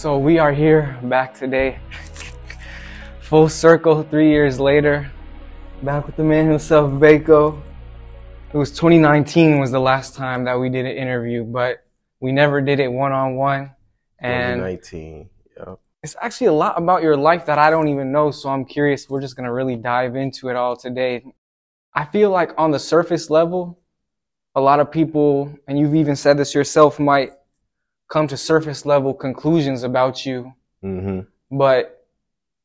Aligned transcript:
So 0.00 0.16
we 0.16 0.38
are 0.38 0.50
here 0.50 0.98
back 1.02 1.34
today, 1.34 1.78
full 3.20 3.50
circle, 3.50 4.02
three 4.02 4.30
years 4.30 4.58
later, 4.58 5.12
back 5.82 6.06
with 6.06 6.16
the 6.16 6.24
man 6.24 6.48
himself, 6.48 6.90
Baco. 6.92 7.60
It 8.50 8.56
was 8.56 8.70
2019 8.70 9.60
was 9.60 9.70
the 9.70 9.78
last 9.78 10.14
time 10.14 10.44
that 10.44 10.58
we 10.58 10.70
did 10.70 10.86
an 10.86 10.96
interview, 10.96 11.44
but 11.44 11.84
we 12.18 12.32
never 12.32 12.62
did 12.62 12.80
it 12.80 12.88
one 12.88 13.12
on 13.12 13.36
one. 13.36 13.72
And 14.18 14.60
2019. 14.60 15.28
Yep. 15.58 15.80
it's 16.02 16.16
actually 16.22 16.46
a 16.46 16.54
lot 16.54 16.78
about 16.78 17.02
your 17.02 17.18
life 17.18 17.44
that 17.44 17.58
I 17.58 17.68
don't 17.68 17.88
even 17.88 18.10
know, 18.10 18.30
so 18.30 18.48
I'm 18.48 18.64
curious. 18.64 19.10
We're 19.10 19.20
just 19.20 19.36
gonna 19.36 19.52
really 19.52 19.76
dive 19.76 20.16
into 20.16 20.48
it 20.48 20.56
all 20.56 20.76
today. 20.76 21.22
I 21.94 22.06
feel 22.06 22.30
like 22.30 22.52
on 22.56 22.70
the 22.70 22.78
surface 22.78 23.28
level, 23.28 23.78
a 24.54 24.62
lot 24.62 24.80
of 24.80 24.90
people, 24.90 25.54
and 25.68 25.78
you've 25.78 25.94
even 25.94 26.16
said 26.16 26.38
this 26.38 26.54
yourself, 26.54 26.98
might 26.98 27.32
come 28.10 28.26
to 28.28 28.36
surface 28.36 28.84
level 28.84 29.14
conclusions 29.14 29.82
about 29.82 30.26
you, 30.26 30.52
hmm 30.82 31.20
but 31.50 31.96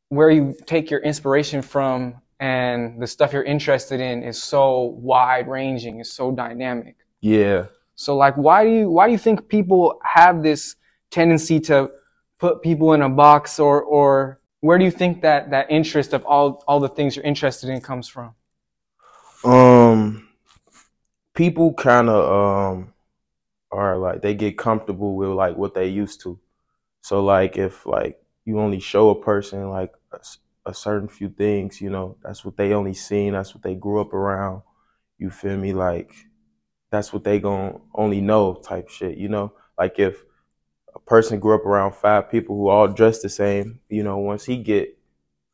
where 0.09 0.29
you 0.29 0.55
take 0.67 0.91
your 0.91 0.99
inspiration 0.99 1.61
from 1.61 2.15
and 2.39 3.01
the 3.01 3.07
stuff 3.07 3.33
you're 3.33 3.43
interested 3.43 3.99
in 3.99 4.21
is 4.21 4.41
so 4.41 4.95
wide 5.11 5.47
ranging, 5.47 5.99
is 5.99 6.11
so 6.11 6.31
dynamic. 6.31 6.95
Yeah. 7.21 7.65
So 7.95 8.15
like 8.15 8.35
why 8.35 8.65
do 8.65 8.71
you 8.71 8.89
why 8.89 9.07
do 9.07 9.11
you 9.13 9.17
think 9.17 9.47
people 9.47 9.99
have 10.03 10.43
this 10.43 10.75
tendency 11.09 11.59
to 11.61 11.89
put 12.39 12.61
people 12.61 12.93
in 12.93 13.01
a 13.01 13.09
box 13.09 13.59
or 13.59 13.81
or 13.81 14.39
where 14.59 14.77
do 14.77 14.85
you 14.85 14.91
think 14.91 15.21
that 15.21 15.49
that 15.51 15.71
interest 15.71 16.13
of 16.13 16.25
all 16.25 16.63
all 16.67 16.79
the 16.79 16.89
things 16.89 17.15
you're 17.15 17.25
interested 17.25 17.69
in 17.69 17.81
comes 17.81 18.07
from? 18.07 18.35
Um, 19.43 20.27
people 21.33 21.73
kind 21.73 22.09
of 22.09 22.21
um 22.71 22.93
are 23.75 23.97
like 23.97 24.21
they 24.21 24.33
get 24.33 24.57
comfortable 24.57 25.15
with 25.15 25.29
like 25.29 25.57
what 25.57 25.73
they 25.73 25.87
used 25.87 26.21
to. 26.21 26.39
So 27.01 27.23
like 27.23 27.57
if 27.57 27.85
like 27.85 28.19
you 28.45 28.59
only 28.59 28.79
show 28.79 29.09
a 29.09 29.21
person 29.21 29.69
like 29.69 29.91
a 30.65 30.73
certain 30.73 31.07
few 31.07 31.29
things, 31.29 31.79
you 31.81 31.89
know, 31.89 32.17
that's 32.23 32.43
what 32.43 32.57
they 32.57 32.73
only 32.73 32.93
seen, 32.93 33.33
that's 33.33 33.53
what 33.53 33.63
they 33.63 33.75
grew 33.75 34.01
up 34.01 34.13
around. 34.13 34.61
You 35.17 35.29
feel 35.29 35.57
me? 35.57 35.73
Like 35.73 36.13
that's 36.91 37.13
what 37.13 37.23
they 37.23 37.39
gon' 37.39 37.81
only 37.93 38.21
know 38.21 38.55
type 38.55 38.89
shit, 38.89 39.17
you 39.17 39.29
know? 39.29 39.53
Like 39.77 39.99
if 39.99 40.23
a 40.93 40.99
person 40.99 41.39
grew 41.39 41.55
up 41.55 41.65
around 41.65 41.93
five 41.93 42.29
people 42.29 42.55
who 42.55 42.69
all 42.69 42.87
dress 42.87 43.21
the 43.21 43.29
same, 43.29 43.79
you 43.89 44.03
know, 44.03 44.17
once 44.17 44.45
he 44.45 44.57
get 44.57 44.97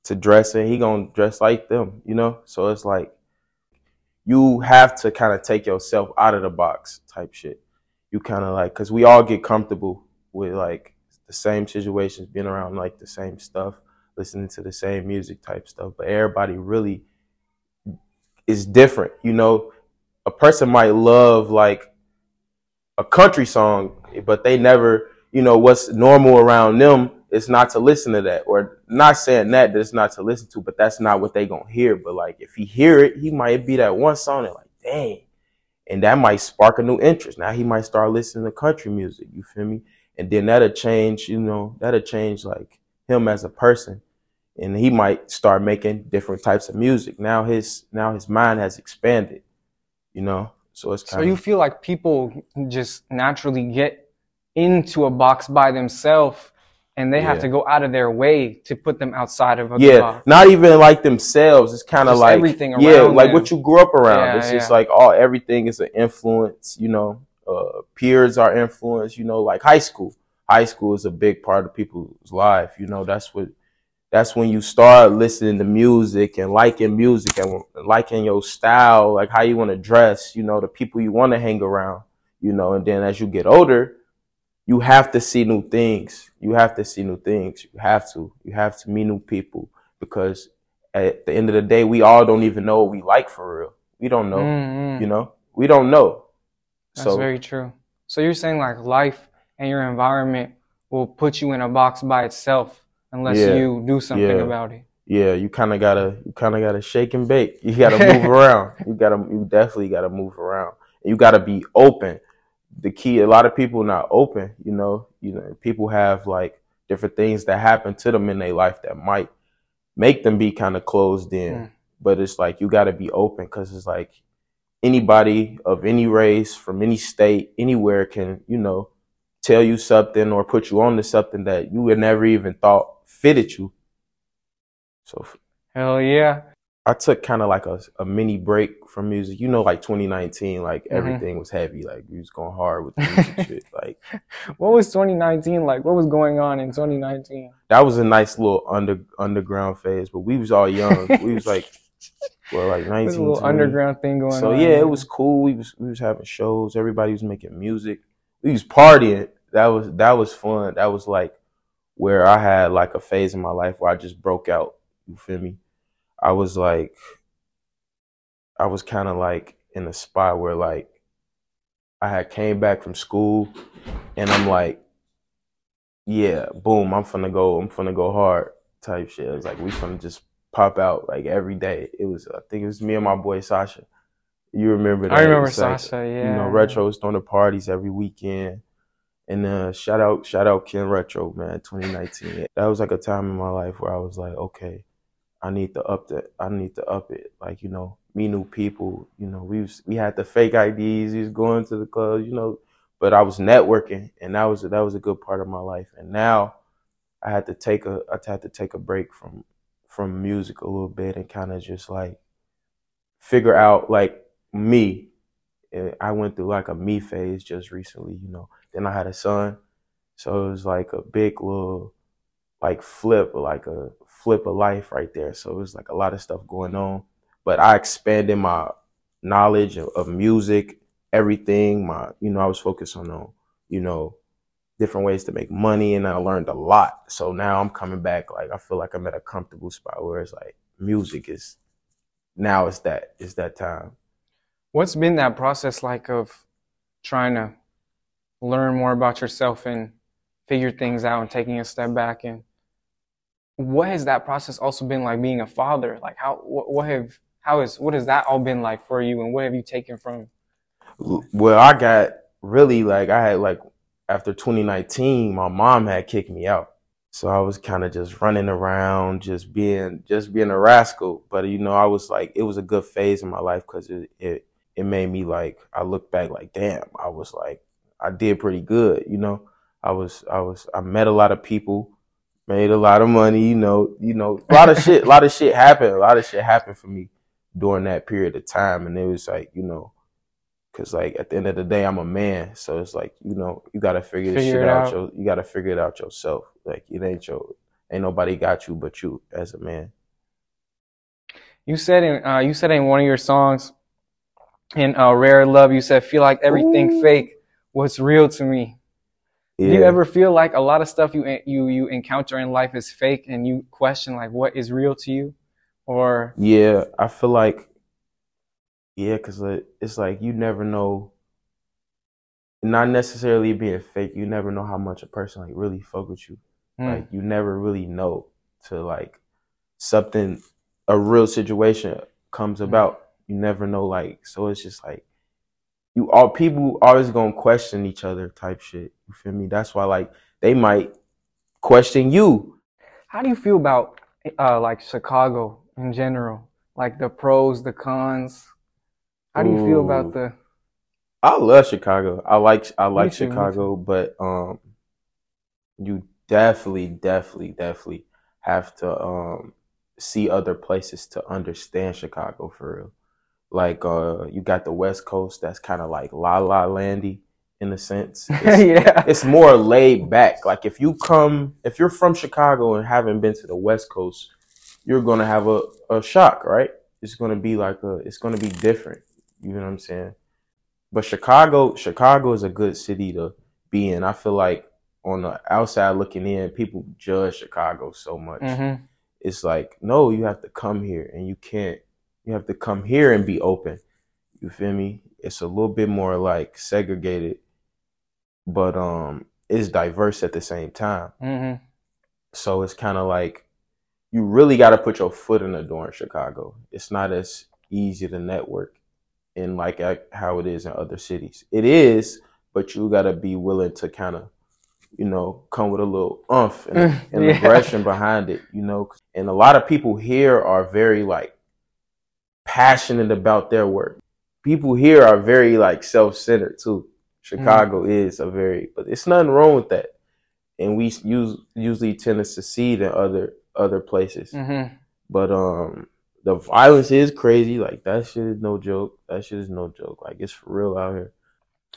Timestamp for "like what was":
143.73-144.87, 145.65-146.07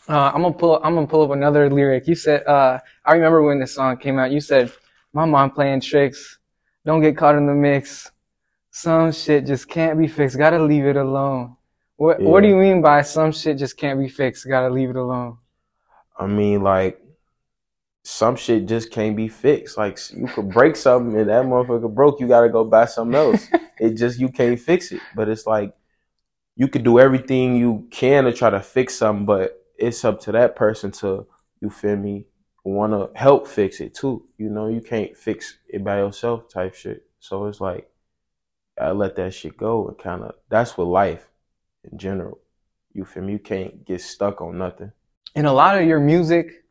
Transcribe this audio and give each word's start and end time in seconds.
Uh, 0.08 0.32
I'm 0.34 0.42
gonna 0.42 0.54
pull. 0.54 0.80
I'm 0.82 0.94
gonna 0.96 1.06
pull 1.06 1.22
up 1.22 1.30
another 1.30 1.70
lyric. 1.70 2.08
You 2.08 2.16
said, 2.16 2.44
uh, 2.46 2.80
"I 3.04 3.12
remember 3.14 3.42
when 3.44 3.60
this 3.60 3.74
song 3.74 3.96
came 3.96 4.18
out. 4.18 4.32
You 4.32 4.40
said, 4.40 4.72
my 5.12 5.24
mom 5.24 5.52
playing 5.52 5.82
tricks. 5.82 6.38
Don't 6.84 7.00
get 7.00 7.16
caught 7.16 7.36
in 7.36 7.46
the 7.46 7.54
mix. 7.54 8.10
Some 8.76 9.12
shit 9.12 9.46
just 9.46 9.68
can't 9.68 9.96
be 9.96 10.08
fixed. 10.08 10.36
Gotta 10.36 10.58
leave 10.58 10.84
it 10.84 10.96
alone." 10.96 11.56
What 11.96 12.20
What 12.20 12.42
do 12.42 12.48
you 12.48 12.56
mean 12.56 12.82
by 12.82 13.02
some 13.02 13.30
shit 13.30 13.56
just 13.56 13.76
can't 13.76 14.00
be 14.00 14.08
fixed? 14.08 14.48
Gotta 14.48 14.68
leave 14.68 14.90
it 14.90 14.96
alone. 14.96 15.38
I 16.18 16.26
mean, 16.26 16.60
like 16.60 17.00
some 18.02 18.34
shit 18.34 18.66
just 18.66 18.90
can't 18.90 19.14
be 19.14 19.28
fixed. 19.28 19.78
Like 19.78 20.00
you 20.10 20.26
could 20.26 20.50
break 20.50 20.74
something 20.74 21.16
and 21.16 21.30
that 21.30 21.44
motherfucker 21.44 21.94
broke. 21.94 22.18
You 22.18 22.26
gotta 22.26 22.48
go 22.48 22.64
buy 22.64 22.86
something 22.86 23.14
else. 23.14 23.46
it 23.78 23.90
just 23.94 24.18
you 24.18 24.28
can't 24.28 24.58
fix 24.58 24.90
it. 24.90 25.00
But 25.14 25.28
it's 25.28 25.46
like 25.46 25.72
you 26.56 26.66
could 26.66 26.82
do 26.82 26.98
everything 26.98 27.54
you 27.54 27.86
can 27.92 28.24
to 28.24 28.32
try 28.32 28.50
to 28.50 28.60
fix 28.60 28.96
something, 28.96 29.24
but 29.24 29.64
it's 29.78 30.04
up 30.04 30.18
to 30.22 30.32
that 30.32 30.56
person 30.56 30.90
to 30.90 31.28
you 31.60 31.70
feel 31.70 31.96
me 31.96 32.26
want 32.64 32.92
to 32.92 33.16
help 33.16 33.46
fix 33.46 33.80
it 33.80 33.94
too. 33.94 34.26
You 34.36 34.50
know, 34.50 34.66
you 34.66 34.80
can't 34.80 35.16
fix 35.16 35.58
it 35.68 35.84
by 35.84 35.98
yourself 35.98 36.48
type 36.48 36.74
shit. 36.74 37.06
So 37.20 37.46
it's 37.46 37.60
like 37.60 37.88
I 38.80 38.90
let 38.90 39.16
that 39.16 39.32
shit 39.34 39.56
go 39.56 39.88
and 39.88 39.98
kind 39.98 40.22
of 40.22 40.34
that's 40.48 40.76
with 40.76 40.88
life 40.88 41.28
in 41.90 41.98
general. 41.98 42.38
You 42.92 43.04
feel 43.04 43.22
me? 43.22 43.32
You 43.32 43.38
can't 43.38 43.84
get 43.84 44.00
stuck 44.00 44.40
on 44.40 44.58
nothing. 44.58 44.92
In 45.34 45.46
a 45.46 45.52
lot 45.52 45.78
of 45.80 45.86
your 45.86 46.00
music, 46.00 46.64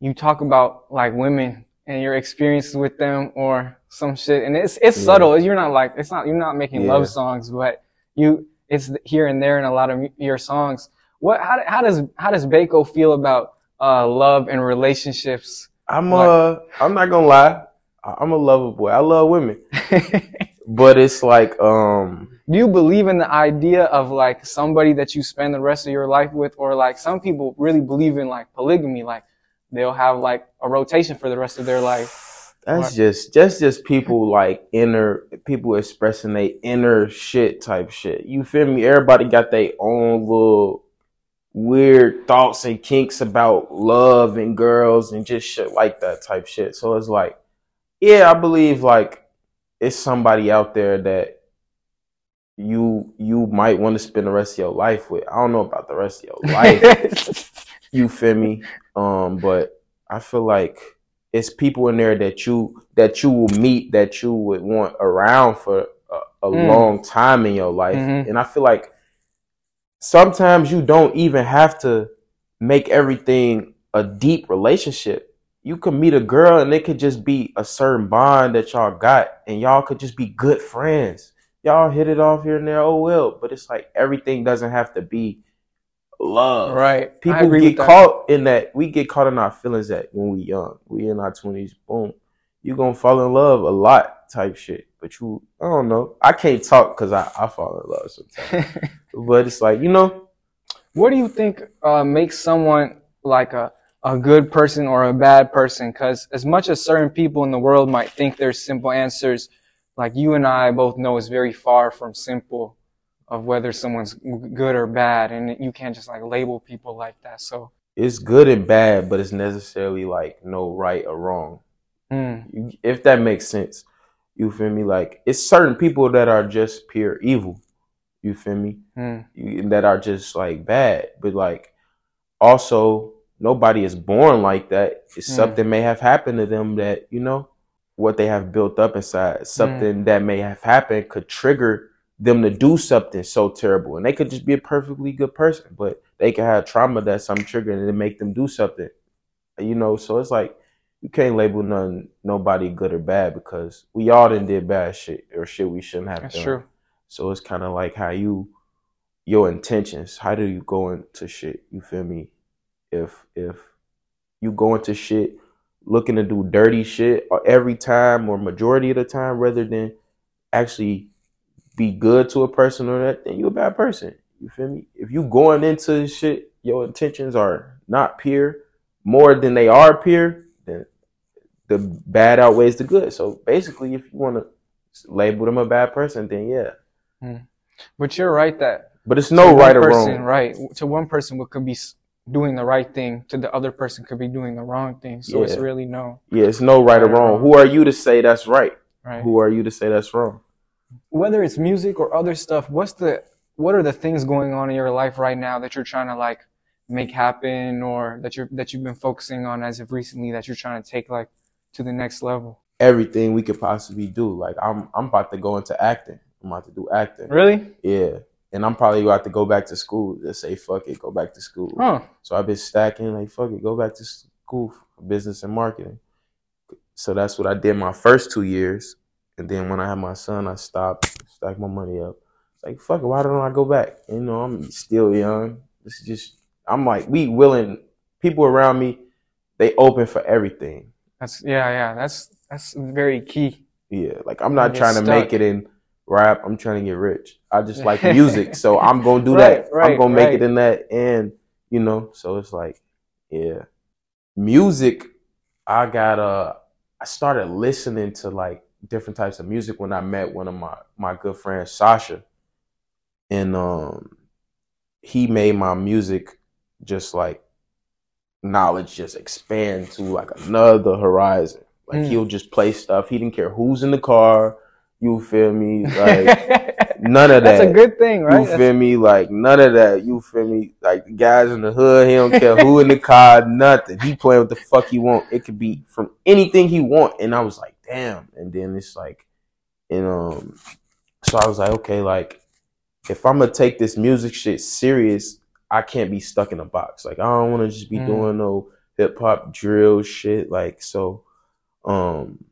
you 0.00 0.14
talk 0.14 0.40
about 0.40 0.84
like 0.90 1.14
women 1.14 1.64
and 1.86 2.02
your 2.02 2.16
experiences 2.16 2.76
with 2.76 2.98
them 2.98 3.32
or 3.36 3.78
some 3.88 4.16
shit, 4.16 4.44
and 4.44 4.56
it's 4.56 4.78
it's 4.82 4.96
Yeah. 4.98 5.04
subtle. 5.04 5.38
You're 5.38 5.54
not 5.54 5.72
like 5.72 5.94
it's 5.96 6.10
not 6.10 6.26
you're 6.26 6.36
not 6.36 6.56
making 6.56 6.82
Yeah. 6.82 6.92
love 6.92 7.08
songs, 7.08 7.50
but 7.50 7.82
you 8.14 8.46
it's 8.68 8.90
here 9.04 9.28
and 9.28 9.40
there 9.42 9.58
in 9.58 9.64
a 9.64 9.72
lot 9.72 9.90
of 9.90 10.00
your 10.16 10.38
songs. 10.38 10.90
What 11.20 11.40
how 11.40 11.60
how 11.66 11.82
does 11.82 12.02
how 12.16 12.30
does 12.30 12.46
Baco 12.46 12.86
feel 12.88 13.12
about 13.12 13.54
uh 13.80 14.06
love 14.08 14.48
and 14.48 14.62
relationships? 14.64 15.68
I'm 15.88 16.10
Like- 16.10 16.28
uh 16.28 16.58
I'm 16.80 16.94
not 16.94 17.08
gonna 17.10 17.26
lie. 17.26 17.62
I'm 18.04 18.32
a 18.32 18.36
lover 18.36 18.70
boy. 18.72 18.90
I 18.90 18.98
love 18.98 19.28
women. 19.30 19.60
But 20.66 20.98
it's 20.98 21.22
like 21.22 21.58
um 21.60 22.38
Do 22.50 22.58
you 22.58 22.68
believe 22.68 23.06
in 23.06 23.18
the 23.18 23.30
idea 23.30 23.84
of 23.84 24.10
like 24.10 24.44
somebody 24.44 24.92
that 24.94 25.14
you 25.14 25.22
spend 25.22 25.54
the 25.54 25.60
rest 25.60 25.86
of 25.86 25.92
your 25.92 26.08
life 26.08 26.32
with, 26.32 26.54
or 26.58 26.74
like 26.74 26.98
some 26.98 27.20
people 27.20 27.54
really 27.56 27.80
believe 27.80 28.18
in 28.18 28.28
like 28.28 28.52
polygamy, 28.52 29.02
like 29.02 29.24
they'll 29.70 29.92
have 29.92 30.18
like 30.18 30.46
a 30.60 30.68
rotation 30.68 31.16
for 31.16 31.28
the 31.28 31.38
rest 31.38 31.58
of 31.58 31.66
their 31.66 31.80
life. 31.80 32.54
That's 32.66 32.96
just 32.96 33.32
just 33.32 33.60
just 33.60 33.84
people 33.84 34.28
like 34.28 34.66
inner 34.72 35.22
people 35.44 35.76
expressing 35.76 36.32
their 36.32 36.50
inner 36.64 37.08
shit 37.08 37.60
type 37.60 37.92
shit. 37.92 38.26
You 38.26 38.42
feel 38.42 38.66
me? 38.66 38.84
Everybody 38.84 39.26
got 39.26 39.52
their 39.52 39.70
own 39.78 40.22
little 40.22 40.82
weird 41.52 42.26
thoughts 42.26 42.64
and 42.64 42.82
kinks 42.82 43.20
about 43.20 43.72
love 43.72 44.36
and 44.36 44.56
girls 44.56 45.12
and 45.12 45.24
just 45.24 45.46
shit 45.46 45.72
like 45.72 46.00
that 46.00 46.22
type 46.22 46.48
shit. 46.48 46.74
So 46.74 46.96
it's 46.96 47.08
like, 47.08 47.38
yeah, 48.00 48.30
I 48.30 48.34
believe 48.34 48.82
like 48.82 49.25
it's 49.80 49.96
somebody 49.96 50.50
out 50.50 50.74
there 50.74 50.98
that 51.02 51.40
you 52.56 53.12
you 53.18 53.46
might 53.48 53.78
want 53.78 53.94
to 53.94 53.98
spend 53.98 54.26
the 54.26 54.30
rest 54.30 54.54
of 54.54 54.58
your 54.58 54.72
life 54.72 55.10
with. 55.10 55.24
I 55.28 55.36
don't 55.36 55.52
know 55.52 55.60
about 55.64 55.88
the 55.88 55.94
rest 55.94 56.24
of 56.24 56.30
your 56.30 56.52
life. 56.52 57.66
you 57.92 58.08
feel 58.08 58.34
me? 58.34 58.62
Um, 58.94 59.38
but 59.40 59.82
I 60.10 60.18
feel 60.20 60.44
like 60.44 60.78
it's 61.32 61.50
people 61.50 61.88
in 61.88 61.98
there 61.98 62.16
that 62.16 62.46
you 62.46 62.82
that 62.94 63.22
you 63.22 63.30
will 63.30 63.48
meet 63.58 63.92
that 63.92 64.22
you 64.22 64.32
would 64.32 64.62
want 64.62 64.96
around 65.00 65.56
for 65.58 65.86
a, 66.10 66.16
a 66.44 66.48
Mm. 66.50 66.66
long 66.68 67.02
time 67.02 67.44
in 67.44 67.54
your 67.54 67.72
life, 67.72 67.96
Mhm. 67.96 68.28
and 68.28 68.38
I 68.38 68.44
feel 68.44 68.62
like 68.62 68.90
sometimes 70.00 70.70
you 70.70 70.82
don't 70.82 71.14
even 71.16 71.44
have 71.44 71.78
to 71.80 72.08
make 72.60 72.88
everything 72.88 73.74
a 73.92 74.02
deep 74.02 74.48
relationship. 74.48 75.25
You 75.66 75.76
could 75.76 75.94
meet 75.94 76.14
a 76.14 76.20
girl 76.20 76.60
and 76.60 76.72
it 76.72 76.84
could 76.84 77.00
just 77.00 77.24
be 77.24 77.52
a 77.56 77.64
certain 77.64 78.06
bond 78.06 78.54
that 78.54 78.72
y'all 78.72 78.96
got, 78.96 79.38
and 79.48 79.60
y'all 79.60 79.82
could 79.82 79.98
just 79.98 80.16
be 80.16 80.26
good 80.26 80.62
friends. 80.62 81.32
Y'all 81.64 81.90
hit 81.90 82.06
it 82.06 82.20
off 82.20 82.44
here 82.44 82.58
and 82.58 82.68
there, 82.68 82.78
oh 82.78 82.98
well. 82.98 83.32
But 83.32 83.50
it's 83.50 83.68
like 83.68 83.90
everything 83.92 84.44
doesn't 84.44 84.70
have 84.70 84.94
to 84.94 85.02
be 85.02 85.40
love. 86.20 86.72
right. 86.72 87.20
People 87.20 87.50
get 87.58 87.78
caught 87.78 88.30
in 88.30 88.44
that. 88.44 88.76
We 88.76 88.92
get 88.92 89.08
caught 89.08 89.26
in 89.26 89.38
our 89.38 89.50
feelings 89.50 89.88
that 89.88 90.08
when 90.12 90.28
we 90.28 90.42
young, 90.42 90.78
we 90.86 91.08
in 91.08 91.18
our 91.18 91.32
twenties. 91.32 91.74
Boom, 91.88 92.12
you 92.62 92.76
gonna 92.76 92.94
fall 92.94 93.26
in 93.26 93.32
love 93.32 93.62
a 93.62 93.70
lot, 93.70 94.30
type 94.30 94.54
shit. 94.54 94.86
But 95.00 95.18
you, 95.18 95.42
I 95.60 95.64
don't 95.64 95.88
know. 95.88 96.14
I 96.22 96.32
can't 96.32 96.62
talk 96.62 96.96
because 96.96 97.10
I 97.10 97.28
I 97.36 97.48
fall 97.48 97.82
in 97.82 97.90
love 97.90 98.08
sometimes. 98.08 98.88
but 99.26 99.48
it's 99.48 99.60
like 99.60 99.80
you 99.80 99.88
know, 99.88 100.28
What 100.92 101.10
do 101.10 101.16
you 101.16 101.26
think 101.26 101.60
uh, 101.82 102.04
makes 102.04 102.38
someone 102.38 102.98
like 103.24 103.52
a, 103.52 103.72
a 104.06 104.18
good 104.18 104.52
person 104.52 104.88
or 104.88 105.04
a 105.04 105.14
bad 105.14 105.52
person? 105.52 105.92
Because 105.92 106.28
as 106.32 106.46
much 106.46 106.70
as 106.70 106.82
certain 106.84 107.10
people 107.10 107.44
in 107.44 107.52
the 107.52 107.60
world 107.60 107.90
might 107.90 108.10
think 108.10 108.38
there's 108.38 108.60
simple 108.64 108.92
answers, 108.92 109.50
like 109.98 110.16
you 110.16 110.34
and 110.34 110.46
I 110.46 110.72
both 110.72 110.98
know 110.98 111.18
is 111.18 111.28
very 111.28 111.52
far 111.52 111.90
from 111.90 112.14
simple 112.14 112.76
of 113.28 113.44
whether 113.44 113.72
someone's 113.72 114.14
good 114.14 114.76
or 114.76 114.86
bad, 114.86 115.32
and 115.32 115.56
you 115.60 115.72
can't 115.72 115.94
just 115.94 116.08
like 116.08 116.22
label 116.22 116.60
people 116.60 116.96
like 116.96 117.20
that. 117.24 117.40
So, 117.42 117.72
it's 117.96 118.18
good 118.20 118.48
and 118.48 118.66
bad, 118.66 119.10
but 119.10 119.20
it's 119.20 119.32
necessarily 119.32 120.04
like 120.06 120.44
no 120.44 120.74
right 120.74 121.06
or 121.06 121.16
wrong. 121.18 121.60
mm, 122.10 122.76
If 122.82 123.02
that 123.04 123.20
makes 123.20 123.48
sense, 123.48 123.84
you 124.36 124.50
feel 124.50 124.70
me? 124.70 124.84
Like 124.84 125.22
it's 125.26 125.48
certain 125.48 125.74
people 125.74 126.10
that 126.12 126.28
are 126.28 126.46
just 126.46 126.88
pure 126.88 127.18
evil. 127.20 127.60
You 128.22 128.34
feel 128.34 128.56
me? 128.56 128.78
mm, 128.96 129.70
that 129.70 129.84
are 129.84 129.98
just 130.00 130.36
like 130.36 130.66
bad. 130.66 131.10
But 131.20 131.34
like 131.34 131.74
also 132.40 133.14
nobody 133.38 133.84
is 133.84 133.94
born 133.94 134.42
like 134.42 134.68
that. 134.70 135.04
It's 135.16 135.28
Mm. 135.30 135.36
something 135.36 135.68
may 135.68 135.80
have 135.82 136.00
happened 136.00 136.38
to 136.38 136.46
them 136.46 136.76
that, 136.76 137.06
you 137.10 137.20
know, 137.20 137.48
what 137.96 138.16
they 138.16 138.26
have 138.26 138.52
built 138.52 138.78
up 138.78 138.96
inside. 138.96 139.46
Something 139.46 140.04
that 140.04 140.22
may 140.22 140.38
have 140.38 140.60
happened 140.62 141.08
could 141.08 141.28
trigger 141.28 141.90
them 142.18 142.42
to 142.42 142.50
do 142.50 142.76
something 142.76 143.22
so 143.22 143.48
terrible. 143.50 143.96
And 143.96 144.06
they 144.06 144.12
could 144.12 144.30
just 144.30 144.46
be 144.46 144.54
a 144.54 144.58
perfectly 144.58 145.12
good 145.12 145.34
person, 145.34 145.74
but 145.76 146.02
they 146.18 146.32
could 146.32 146.44
have 146.44 146.64
trauma 146.64 147.00
that 147.02 147.22
some 147.22 147.36
trigger 147.38 147.72
and 147.72 147.88
it 147.88 147.92
make 147.92 148.18
them 148.18 148.32
do 148.32 148.48
something. 148.48 148.88
You 149.58 149.74
know, 149.74 149.96
so 149.96 150.18
it's 150.18 150.30
like 150.30 150.56
you 151.02 151.08
can't 151.08 151.36
label 151.36 151.62
none 151.62 152.08
nobody 152.24 152.68
good 152.70 152.92
or 152.92 152.98
bad 152.98 153.34
because 153.34 153.84
we 153.92 154.10
all 154.10 154.28
done 154.28 154.46
did 154.46 154.66
bad 154.66 154.96
shit 154.96 155.26
or 155.34 155.46
shit 155.46 155.68
we 155.68 155.80
shouldn't 155.82 156.08
have 156.08 156.16
done. 156.18 156.22
that's 156.24 156.34
done. 156.36 156.44
true. 156.44 156.62
So 157.08 157.30
it's 157.30 157.40
kind 157.40 157.62
of 157.62 157.72
like 157.74 157.94
how 157.94 158.10
you, 158.10 158.48
your 159.24 159.50
intentions. 159.50 160.18
How 160.18 160.34
do 160.34 160.44
you 160.44 160.62
go 160.66 160.90
into 160.92 161.28
shit? 161.28 161.62
You 161.70 161.80
feel 161.80 162.04
me? 162.04 162.28
If 163.02 163.26
if 163.34 163.56
you 164.40 164.52
go 164.52 164.74
into 164.74 164.94
shit 164.94 165.38
looking 165.84 166.16
to 166.16 166.22
do 166.22 166.46
dirty 166.50 166.82
shit 166.82 167.28
every 167.44 167.76
time 167.76 168.28
or 168.28 168.36
majority 168.36 168.90
of 168.90 168.96
the 168.96 169.04
time, 169.04 169.38
rather 169.38 169.64
than 169.64 169.94
actually 170.52 171.08
be 171.76 171.92
good 171.92 172.28
to 172.30 172.42
a 172.42 172.48
person 172.48 172.88
or 172.88 173.04
that, 173.06 173.24
then 173.24 173.38
you're 173.38 173.48
a 173.48 173.50
bad 173.52 173.76
person. 173.76 174.14
You 174.40 174.48
feel 174.48 174.68
me? 174.68 174.86
If 174.94 175.10
you 175.10 175.22
going 175.24 175.62
into 175.64 176.06
shit, 176.06 176.52
your 176.62 176.84
intentions 176.84 177.36
are 177.36 177.78
not 177.88 178.18
pure 178.18 178.56
more 179.06 179.36
than 179.36 179.54
they 179.54 179.68
are 179.68 179.96
pure, 179.96 180.44
then 180.64 180.84
the 181.68 181.78
bad 182.06 182.40
outweighs 182.40 182.76
the 182.76 182.84
good. 182.84 183.12
So 183.12 183.40
basically, 183.46 183.94
if 183.94 184.02
you 184.12 184.18
want 184.18 184.36
to 184.36 184.46
label 185.08 185.46
them 185.46 185.58
a 185.58 185.64
bad 185.64 185.94
person, 185.94 186.26
then 186.26 186.48
yeah. 186.48 186.70
Hmm. 187.22 187.36
But 187.98 188.18
you're 188.18 188.32
right 188.32 188.58
that 188.58 188.92
But 189.06 189.18
it's 189.18 189.30
no 189.30 189.56
right 189.56 189.76
or 189.76 189.88
wrong. 189.88 190.18
right? 190.18 190.56
To 190.74 190.86
one 190.86 191.06
person, 191.06 191.38
what 191.38 191.50
could 191.50 191.64
be 191.64 191.76
doing 192.30 192.54
the 192.56 192.64
right 192.64 192.92
thing, 192.92 193.24
to 193.28 193.36
the 193.38 193.52
other 193.52 193.70
person 193.70 194.04
could 194.04 194.18
be 194.18 194.28
doing 194.28 194.56
the 194.56 194.62
wrong 194.62 194.96
thing. 194.96 195.22
So 195.22 195.42
it's 195.42 195.56
really 195.56 195.84
no, 195.84 196.20
Yeah, 196.30 196.44
it's 196.46 196.60
no 196.60 196.82
right 196.82 197.00
or 197.02 197.06
Right 197.06 197.12
or 197.12 197.20
wrong. 197.20 197.32
wrong. 197.34 197.40
Who 197.40 197.54
are 197.56 197.66
you 197.66 197.84
to 197.84 197.92
say 197.92 198.20
that's 198.20 198.46
right? 198.46 198.76
right? 199.04 199.22
Who 199.22 199.38
are 199.38 199.48
you 199.48 199.62
to 199.62 199.70
say 199.70 199.88
that's 199.88 200.12
wrong? 200.12 200.40
whether 201.10 201.42
it's 201.42 201.58
music 201.58 201.98
or 201.98 202.14
other 202.14 202.34
stuff, 202.34 202.70
what's 202.70 202.92
the 202.92 203.22
what 203.56 203.74
are 203.74 203.82
the 203.82 203.92
things 203.92 204.24
going 204.24 204.52
on 204.52 204.70
in 204.70 204.76
your 204.76 204.90
life 204.90 205.18
right 205.18 205.36
now 205.36 205.58
that 205.58 205.74
you're 205.74 205.84
trying 205.84 206.06
to 206.08 206.16
like 206.16 206.40
make 206.88 207.10
happen 207.10 207.82
or 207.82 208.18
that 208.22 208.36
you're 208.36 208.48
that 208.52 208.72
you've 208.72 208.84
been 208.84 208.94
focusing 208.94 209.46
on 209.46 209.62
as 209.62 209.80
of 209.80 209.90
recently 209.92 210.30
that 210.32 210.46
you're 210.46 210.56
trying 210.56 210.80
to 210.82 210.88
take 210.88 211.10
like 211.10 211.28
to 211.72 211.82
the 211.82 211.92
next 211.92 212.22
level? 212.22 212.60
Everything 212.78 213.32
we 213.34 213.42
could 213.42 213.58
possibly 213.58 214.06
do. 214.06 214.32
Like 214.32 214.56
I'm, 214.62 214.88
I'm 214.94 215.06
about 215.06 215.30
to 215.32 215.38
go 215.38 215.56
into 215.56 215.74
acting. 215.82 216.20
I'm 216.42 216.52
about 216.52 216.66
to 216.66 216.70
do 216.70 216.88
acting. 216.94 217.28
Really? 217.28 217.74
Yeah, 217.82 218.18
and 218.52 218.64
I'm 218.64 218.74
probably 218.74 219.02
about 219.02 219.24
to 219.24 219.30
go 219.30 219.44
back 219.44 219.66
to 219.66 219.76
school. 219.76 220.18
Just 220.22 220.40
say 220.40 220.56
fuck 220.56 220.86
it, 220.86 220.98
go 220.98 221.10
back 221.10 221.34
to 221.34 221.40
school. 221.40 221.72
Huh. 221.76 222.00
So 222.22 222.36
I've 222.36 222.46
been 222.46 222.56
stacking 222.56 223.14
like 223.14 223.30
fuck 223.30 223.50
it, 223.50 223.62
go 223.62 223.76
back 223.76 223.94
to 223.94 224.04
school 224.04 224.72
for 224.94 225.02
business 225.02 225.42
and 225.42 225.52
marketing. 225.52 225.98
So 226.94 227.12
that's 227.12 227.38
what 227.38 227.46
I 227.46 227.54
did 227.54 227.74
my 227.74 227.92
first 227.92 228.30
two 228.30 228.42
years, 228.42 228.96
and 229.36 229.48
then 229.48 229.68
when 229.68 229.80
I 229.80 229.88
had 229.88 229.98
my 229.98 230.14
son, 230.14 230.48
I 230.48 230.54
stopped, 230.54 231.22
stacked 231.30 231.58
my 231.58 231.68
money 231.68 232.00
up. 232.00 232.16
It's 232.54 232.64
like 232.64 232.80
fuck 232.80 233.02
it, 233.02 233.06
why 233.06 233.22
don't 233.22 233.40
I 233.40 233.50
go 233.50 233.64
back? 233.64 233.98
You 234.08 234.20
know, 234.20 234.42
I'm 234.42 234.70
still 234.70 235.14
young. 235.14 235.60
This 235.84 236.00
is 236.00 236.06
just 236.06 236.38
I'm 236.66 236.86
like 236.86 237.08
we 237.08 237.28
willing. 237.28 237.82
People 238.18 238.44
around 238.44 238.78
me, 238.78 238.98
they 239.58 239.74
open 239.74 240.06
for 240.06 240.24
everything. 240.24 240.92
That's 241.20 241.42
yeah, 241.44 241.70
yeah. 241.70 241.94
That's 241.94 242.30
that's 242.50 242.74
very 242.74 243.20
key. 243.20 243.66
Yeah, 243.90 244.20
like 244.24 244.40
I'm 244.40 244.54
not 244.54 244.74
trying 244.74 244.94
to 244.94 245.04
stuck. 245.04 245.24
make 245.24 245.32
it 245.32 245.42
in 245.42 245.68
rap. 246.06 246.42
I'm 246.44 246.56
trying 246.56 246.80
to 246.80 246.84
get 246.84 246.96
rich. 246.96 247.38
I 247.50 247.62
just 247.62 247.84
like 247.84 248.02
music, 248.04 248.54
so 248.54 248.78
I'm 248.78 249.02
gonna 249.02 249.24
do 249.24 249.36
that. 249.36 249.64
Right, 249.64 249.72
right, 249.72 249.92
I'm 249.92 249.98
gonna 249.98 250.14
make 250.14 250.26
right. 250.26 250.34
it 250.34 250.42
in 250.42 250.54
that, 250.56 250.86
and 250.90 251.32
you 251.70 251.80
know, 251.80 252.10
so 252.14 252.36
it's 252.36 252.52
like, 252.52 252.80
yeah, 253.30 253.64
music. 254.36 255.04
I 255.66 255.86
got 255.86 256.18
uh, 256.18 256.54
I 257.00 257.04
started 257.04 257.46
listening 257.50 258.12
to 258.14 258.30
like 258.30 258.62
different 258.88 259.16
types 259.16 259.40
of 259.40 259.46
music 259.46 259.80
when 259.80 259.92
I 259.92 260.00
met 260.00 260.32
one 260.32 260.48
of 260.48 260.54
my 260.54 260.76
my 260.96 261.14
good 261.14 261.36
friends, 261.36 261.72
Sasha, 261.72 262.22
and 263.30 263.56
um, 263.56 264.16
he 265.02 265.26
made 265.26 265.56
my 265.56 265.74
music 265.74 266.38
just 266.84 267.14
like 267.14 267.42
knowledge 268.42 268.94
just 268.94 269.16
expand 269.16 269.90
to 269.92 270.02
like 270.02 270.30
another 270.46 270.96
horizon. 270.96 271.62
Like 271.86 272.00
Mm. 272.02 272.08
he'll 272.08 272.24
just 272.24 272.50
play 272.50 272.72
stuff. 272.72 273.08
He 273.08 273.18
didn't 273.18 273.34
care 273.34 273.50
who's 273.50 273.82
in 273.82 273.90
the 273.90 273.98
car. 273.98 274.56
You 275.00 275.20
feel 275.20 275.52
me? 275.52 275.84
Like 276.96 277.00
none 277.00 277.30
of 277.30 277.42
that. 277.44 277.58
That's 277.58 277.70
a 277.70 277.72
good 277.72 277.98
thing, 277.98 278.22
right? 278.22 278.38
You 278.40 278.44
That's- 278.46 278.58
feel 278.58 278.72
me? 278.72 278.96
Like 278.96 279.30
none 279.30 279.60
of 279.60 279.74
that. 279.74 280.02
You 280.04 280.20
feel 280.22 280.46
me? 280.48 280.72
Like 280.80 281.04
the 281.04 281.12
guys 281.12 281.50
in 281.50 281.60
the 281.60 281.70
hood, 281.72 282.08
he 282.08 282.14
don't 282.14 282.30
care 282.30 282.56
who 282.56 282.78
in 282.80 282.88
the 282.88 282.98
car, 282.98 283.46
nothing. 283.46 284.00
He 284.00 284.16
playing 284.16 284.40
what 284.40 284.48
the 284.48 284.56
fuck 284.56 284.88
he 284.88 284.98
want. 284.98 285.26
It 285.30 285.44
could 285.44 285.58
be 285.58 285.84
from 285.86 286.10
anything 286.24 286.68
he 286.68 286.80
want. 286.80 287.20
And 287.20 287.34
I 287.34 287.40
was 287.40 287.58
like, 287.58 287.74
damn. 287.86 288.28
And 288.34 288.50
then 288.52 288.74
it's 288.76 288.96
like, 288.96 289.26
and 289.90 290.06
um, 290.06 290.58
so 291.24 291.38
I 291.38 291.46
was 291.46 291.58
like, 291.58 291.70
okay, 291.70 292.00
like 292.00 292.40
if 293.10 293.26
I'm 293.26 293.38
gonna 293.38 293.52
take 293.52 293.78
this 293.78 293.96
music 293.98 294.32
shit 294.34 294.60
serious, 294.62 295.38
I 295.70 295.82
can't 295.82 296.10
be 296.10 296.20
stuck 296.20 296.50
in 296.52 296.60
a 296.60 296.64
box. 296.64 297.04
Like 297.04 297.18
I 297.18 297.24
don't 297.24 297.50
want 297.52 297.70
to 297.70 297.76
just 297.76 297.90
be 297.90 297.98
Mm. 297.98 298.06
doing 298.06 298.38
no 298.38 298.70
hip 298.96 299.18
hop 299.18 299.52
drill 299.52 300.00
shit. 300.02 300.50
Like 300.50 300.82
so, 300.82 301.24
um, 301.84 302.42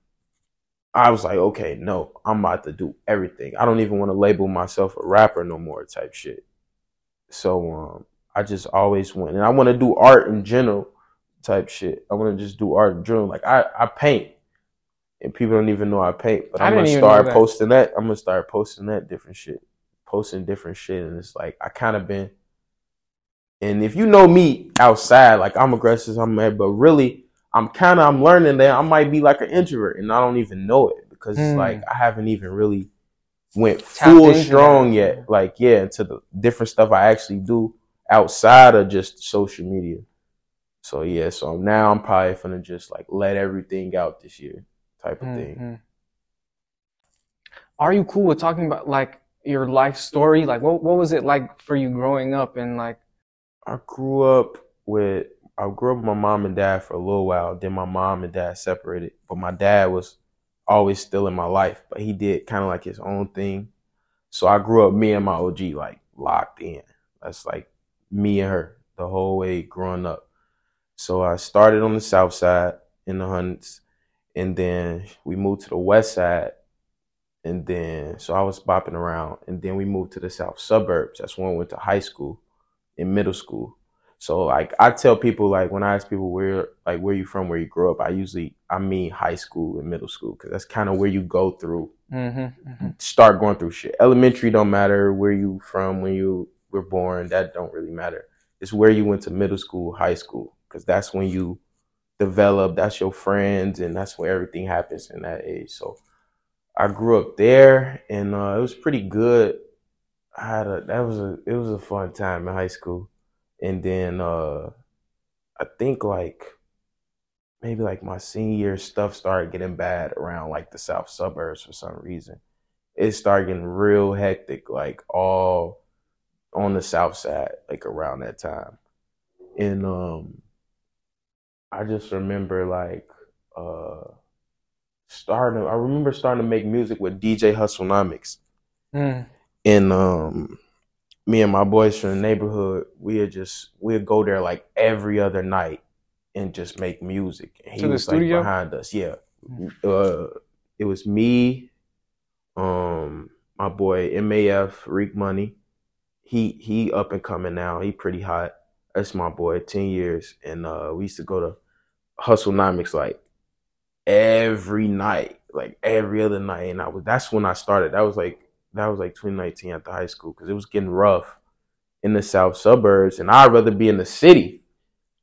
I 0.94 1.10
was 1.10 1.24
like, 1.24 1.38
okay, 1.38 1.76
no, 1.80 2.12
I'm 2.24 2.40
about 2.40 2.64
to 2.64 2.72
do 2.72 2.94
everything. 3.08 3.56
I 3.56 3.64
don't 3.64 3.80
even 3.80 3.98
want 3.98 4.10
to 4.10 4.14
label 4.18 4.48
myself 4.48 4.96
a 4.96 5.06
rapper 5.06 5.44
no 5.44 5.58
more, 5.58 5.84
type 5.84 6.14
shit. 6.14 6.44
So 7.30 7.72
um, 7.72 8.06
I 8.34 8.44
just 8.44 8.66
always 8.68 9.14
went, 9.14 9.34
and 9.36 9.44
I 9.44 9.48
want 9.50 9.68
to 9.68 9.76
do 9.76 9.96
art 9.96 10.28
in 10.28 10.44
general, 10.44 10.88
type 11.42 11.68
shit. 11.68 12.06
I 12.10 12.14
want 12.14 12.38
to 12.38 12.44
just 12.44 12.58
do 12.58 12.74
art 12.74 12.96
in 12.96 13.04
general. 13.04 13.26
Like 13.26 13.44
I, 13.44 13.64
I 13.78 13.86
paint, 13.86 14.32
and 15.20 15.34
people 15.34 15.56
don't 15.56 15.68
even 15.68 15.90
know 15.90 16.02
I 16.02 16.12
paint, 16.12 16.52
but 16.52 16.60
I 16.60 16.66
I'm 16.68 16.74
gonna 16.74 16.86
start 16.86 17.26
that. 17.26 17.34
posting 17.34 17.68
that. 17.70 17.92
I'm 17.96 18.04
gonna 18.04 18.16
start 18.16 18.48
posting 18.48 18.86
that 18.86 19.08
different 19.08 19.36
shit, 19.36 19.60
posting 20.06 20.44
different 20.44 20.76
shit, 20.76 21.02
and 21.04 21.18
it's 21.18 21.34
like 21.34 21.56
I 21.60 21.70
kind 21.70 21.96
of 21.96 22.06
been 22.06 22.30
And 23.60 23.82
if 23.82 23.96
you 23.96 24.06
know 24.06 24.28
me 24.28 24.70
outside, 24.78 25.36
like 25.36 25.56
I'm 25.56 25.74
aggressive, 25.74 26.18
I'm 26.18 26.34
mad, 26.34 26.56
but 26.58 26.68
really, 26.68 27.23
I'm 27.54 27.68
kind 27.70 28.00
of 28.00 28.08
I'm 28.08 28.24
learning 28.24 28.58
that 28.58 28.72
I 28.76 28.82
might 28.82 29.12
be 29.12 29.22
like 29.22 29.42
an 29.42 29.50
introvert, 29.50 29.98
and 29.98 30.12
I 30.12 30.20
don't 30.20 30.38
even 30.38 30.66
know 30.66 30.90
it 30.90 31.10
because 31.10 31.54
Hmm. 31.54 31.56
like 31.56 31.82
I 31.90 31.96
haven't 31.96 32.28
even 32.28 32.50
really 32.50 32.90
went 33.56 33.82
full 33.82 34.34
strong 34.34 34.92
yet. 34.92 35.24
Like 35.28 35.56
yeah, 35.58 35.82
into 35.82 36.04
the 36.04 36.20
different 36.40 36.70
stuff 36.70 36.92
I 36.92 37.06
actually 37.10 37.40
do 37.40 37.74
outside 38.10 38.74
of 38.76 38.88
just 38.88 39.22
social 39.24 39.66
media. 39.66 39.98
So 40.82 41.02
yeah, 41.02 41.30
so 41.30 41.56
now 41.58 41.90
I'm 41.92 42.02
probably 42.02 42.34
gonna 42.42 42.60
just 42.60 42.90
like 42.92 43.06
let 43.10 43.36
everything 43.36 43.96
out 43.96 44.20
this 44.22 44.40
year, 44.40 44.64
type 45.02 45.22
of 45.22 45.32
thing. 45.32 45.60
Mhm. 45.60 45.80
Are 47.78 47.92
you 47.92 48.04
cool 48.04 48.24
with 48.24 48.38
talking 48.38 48.66
about 48.66 48.88
like 48.88 49.20
your 49.44 49.68
life 49.68 49.96
story? 49.96 50.44
Like, 50.46 50.62
what 50.62 50.82
what 50.82 50.96
was 50.96 51.12
it 51.12 51.24
like 51.24 51.60
for 51.60 51.76
you 51.76 51.90
growing 51.90 52.34
up 52.34 52.56
and 52.56 52.76
like? 52.76 52.98
I 53.66 53.78
grew 53.86 54.22
up 54.22 54.56
with 54.86 55.26
I 55.56 55.70
grew 55.70 55.92
up 55.92 55.98
with 55.98 56.06
my 56.06 56.14
mom 56.14 56.46
and 56.46 56.56
dad 56.56 56.82
for 56.82 56.94
a 56.94 56.98
little 56.98 57.26
while. 57.26 57.54
Then 57.56 57.72
my 57.72 57.84
mom 57.84 58.24
and 58.24 58.32
dad 58.32 58.58
separated, 58.58 59.12
but 59.28 59.38
my 59.38 59.52
dad 59.52 59.86
was 59.86 60.16
always 60.66 60.98
still 60.98 61.28
in 61.28 61.34
my 61.34 61.44
life. 61.44 61.82
But 61.90 62.00
he 62.00 62.12
did 62.12 62.46
kind 62.46 62.62
of 62.62 62.68
like 62.68 62.84
his 62.84 62.98
own 62.98 63.28
thing. 63.28 63.68
So 64.30 64.48
I 64.48 64.58
grew 64.58 64.88
up 64.88 64.94
me 64.94 65.12
and 65.12 65.24
my 65.24 65.34
OG 65.34 65.60
like 65.74 66.00
locked 66.16 66.60
in. 66.60 66.82
That's 67.22 67.46
like 67.46 67.70
me 68.10 68.40
and 68.40 68.50
her 68.50 68.78
the 68.96 69.06
whole 69.08 69.38
way 69.38 69.62
growing 69.62 70.06
up. 70.06 70.28
So 70.96 71.22
I 71.22 71.36
started 71.36 71.82
on 71.82 71.94
the 71.94 72.00
south 72.00 72.34
side 72.34 72.74
in 73.06 73.18
the 73.18 73.26
hundreds, 73.26 73.80
and 74.34 74.56
then 74.56 75.06
we 75.24 75.36
moved 75.36 75.62
to 75.62 75.70
the 75.70 75.76
west 75.76 76.14
side. 76.14 76.52
And 77.44 77.66
then, 77.66 78.18
so 78.18 78.34
I 78.34 78.42
was 78.42 78.58
bopping 78.58 78.94
around, 78.94 79.38
and 79.46 79.60
then 79.60 79.76
we 79.76 79.84
moved 79.84 80.12
to 80.12 80.20
the 80.20 80.30
south 80.30 80.58
suburbs. 80.58 81.18
That's 81.18 81.36
when 81.36 81.50
I 81.50 81.52
went 81.52 81.70
to 81.70 81.76
high 81.76 82.00
school 82.00 82.40
in 82.96 83.12
middle 83.12 83.34
school. 83.34 83.76
So 84.24 84.40
like 84.44 84.72
I 84.78 84.90
tell 84.90 85.18
people 85.18 85.50
like 85.50 85.70
when 85.70 85.82
I 85.82 85.94
ask 85.96 86.08
people 86.08 86.30
where 86.30 86.68
like 86.86 86.98
where 87.00 87.14
you 87.14 87.26
from, 87.26 87.50
where 87.50 87.58
you 87.58 87.66
grew 87.66 87.90
up, 87.90 88.00
I 88.00 88.08
usually 88.08 88.54
I 88.70 88.78
mean 88.78 89.10
high 89.10 89.34
school 89.34 89.78
and 89.78 89.90
middle 89.90 90.08
school 90.08 90.32
because 90.32 90.50
that's 90.50 90.64
kind 90.64 90.88
of 90.88 90.96
where 90.96 91.10
you 91.10 91.20
go 91.20 91.50
through, 91.50 91.90
Mm-hmm, 92.10 92.88
start 92.98 93.38
going 93.38 93.56
through 93.56 93.72
shit. 93.72 93.96
Elementary 94.00 94.50
don't 94.50 94.70
matter 94.70 95.12
where 95.12 95.32
you 95.32 95.60
from 95.62 96.00
when 96.00 96.14
you 96.14 96.48
were 96.70 96.88
born, 96.96 97.28
that 97.28 97.52
don't 97.52 97.72
really 97.74 97.90
matter. 97.90 98.24
It's 98.62 98.72
where 98.72 98.88
you 98.88 99.04
went 99.04 99.20
to 99.24 99.30
middle 99.30 99.58
school, 99.58 99.92
high 99.94 100.14
school, 100.14 100.56
because 100.68 100.86
that's 100.86 101.12
when 101.12 101.28
you 101.28 101.58
develop. 102.18 102.76
That's 102.76 103.00
your 103.00 103.12
friends, 103.12 103.80
and 103.80 103.94
that's 103.94 104.18
where 104.18 104.32
everything 104.34 104.66
happens 104.66 105.10
in 105.10 105.20
that 105.20 105.44
age. 105.44 105.70
So 105.70 105.98
I 106.76 106.88
grew 106.88 107.20
up 107.20 107.36
there, 107.36 108.02
and 108.08 108.34
uh, 108.34 108.56
it 108.56 108.60
was 108.62 108.74
pretty 108.74 109.02
good. 109.02 109.58
I 110.36 110.48
had 110.48 110.66
a 110.66 110.80
that 110.86 111.00
was 111.00 111.18
a 111.18 111.38
it 111.46 111.54
was 111.54 111.70
a 111.70 111.78
fun 111.78 112.12
time 112.14 112.48
in 112.48 112.54
high 112.54 112.68
school, 112.78 113.10
and 113.62 113.82
then 113.82 114.20
uh, 114.20 114.70
I 115.60 115.66
think 115.78 116.04
like 116.04 116.44
maybe 117.62 117.82
like 117.82 118.02
my 118.02 118.18
senior 118.18 118.58
year 118.58 118.76
stuff 118.76 119.14
started 119.14 119.52
getting 119.52 119.76
bad 119.76 120.12
around 120.12 120.50
like 120.50 120.70
the 120.70 120.78
south 120.78 121.08
suburbs 121.08 121.62
for 121.62 121.72
some 121.72 121.96
reason. 122.00 122.40
It 122.94 123.12
started 123.12 123.46
getting 123.46 123.64
real 123.64 124.12
hectic, 124.12 124.70
like 124.70 125.02
all 125.08 125.82
on 126.52 126.74
the 126.74 126.82
south 126.82 127.16
side, 127.16 127.52
like 127.68 127.86
around 127.86 128.20
that 128.20 128.38
time, 128.38 128.78
and 129.58 129.84
um, 129.84 130.42
I 131.72 131.84
just 131.84 132.12
remember 132.12 132.66
like 132.66 133.08
uh 133.56 134.12
starting. 135.08 135.66
I 135.66 135.74
remember 135.74 136.12
starting 136.12 136.42
to 136.42 136.48
make 136.48 136.66
music 136.66 137.00
with 137.00 137.20
DJ 137.20 137.52
Hustlenomics 137.52 138.38
mm 138.94 139.26
and 139.66 139.92
um 139.92 140.58
me 141.26 141.42
and 141.42 141.52
my 141.52 141.64
boys 141.64 141.98
from 141.98 142.10
the 142.10 142.16
neighborhood 142.16 142.86
we'd 142.98 143.30
just 143.30 143.70
we'd 143.80 144.04
go 144.06 144.24
there 144.24 144.40
like 144.40 144.66
every 144.76 145.20
other 145.20 145.42
night 145.42 145.82
and 146.34 146.54
just 146.54 146.78
make 146.78 147.02
music. 147.02 147.60
And 147.64 147.74
he 147.74 147.80
To 147.82 147.86
the 147.86 147.92
was 147.92 148.08
like 148.08 148.20
behind 148.20 148.74
us 148.74 148.92
yeah. 148.92 149.16
Uh 149.82 150.26
it 150.78 150.84
was 150.84 151.06
me 151.06 151.70
um 152.56 153.30
my 153.58 153.68
boy 153.68 154.10
maf 154.10 154.74
reek 154.86 155.14
money. 155.14 155.54
He 156.22 156.58
he 156.60 156.92
up 156.92 157.12
and 157.12 157.22
coming 157.22 157.54
now. 157.54 157.80
He 157.80 157.92
pretty 157.92 158.20
hot. 158.20 158.54
That's 158.94 159.14
my 159.14 159.28
boy 159.30 159.60
10 159.60 159.86
years. 159.86 160.34
And 160.44 160.66
uh 160.66 160.92
we 160.94 161.04
used 161.04 161.16
to 161.16 161.24
go 161.24 161.40
to 161.40 161.56
hustlenomics 162.20 162.94
like 162.94 163.20
every 164.06 164.88
night 164.88 165.40
like 165.52 165.78
every 165.82 166.22
other 166.22 166.40
night. 166.40 166.64
And 166.64 166.82
i 166.82 166.88
was 166.88 167.04
that's 167.04 167.32
when 167.32 167.44
i 167.46 167.54
started. 167.54 167.92
That 167.92 168.00
was 168.02 168.16
like 168.16 168.40
that 168.74 168.86
was 168.86 168.98
like 168.98 169.14
2019 169.14 169.72
at 169.72 169.84
the 169.84 169.92
high 169.92 170.06
school 170.06 170.32
because 170.32 170.48
it 170.48 170.54
was 170.54 170.66
getting 170.66 170.90
rough 170.90 171.36
in 172.02 172.12
the 172.12 172.22
south 172.22 172.56
suburbs 172.56 173.18
and 173.18 173.30
i'd 173.30 173.52
rather 173.52 173.70
be 173.70 173.88
in 173.88 173.96
the 173.98 174.04
city. 174.04 174.60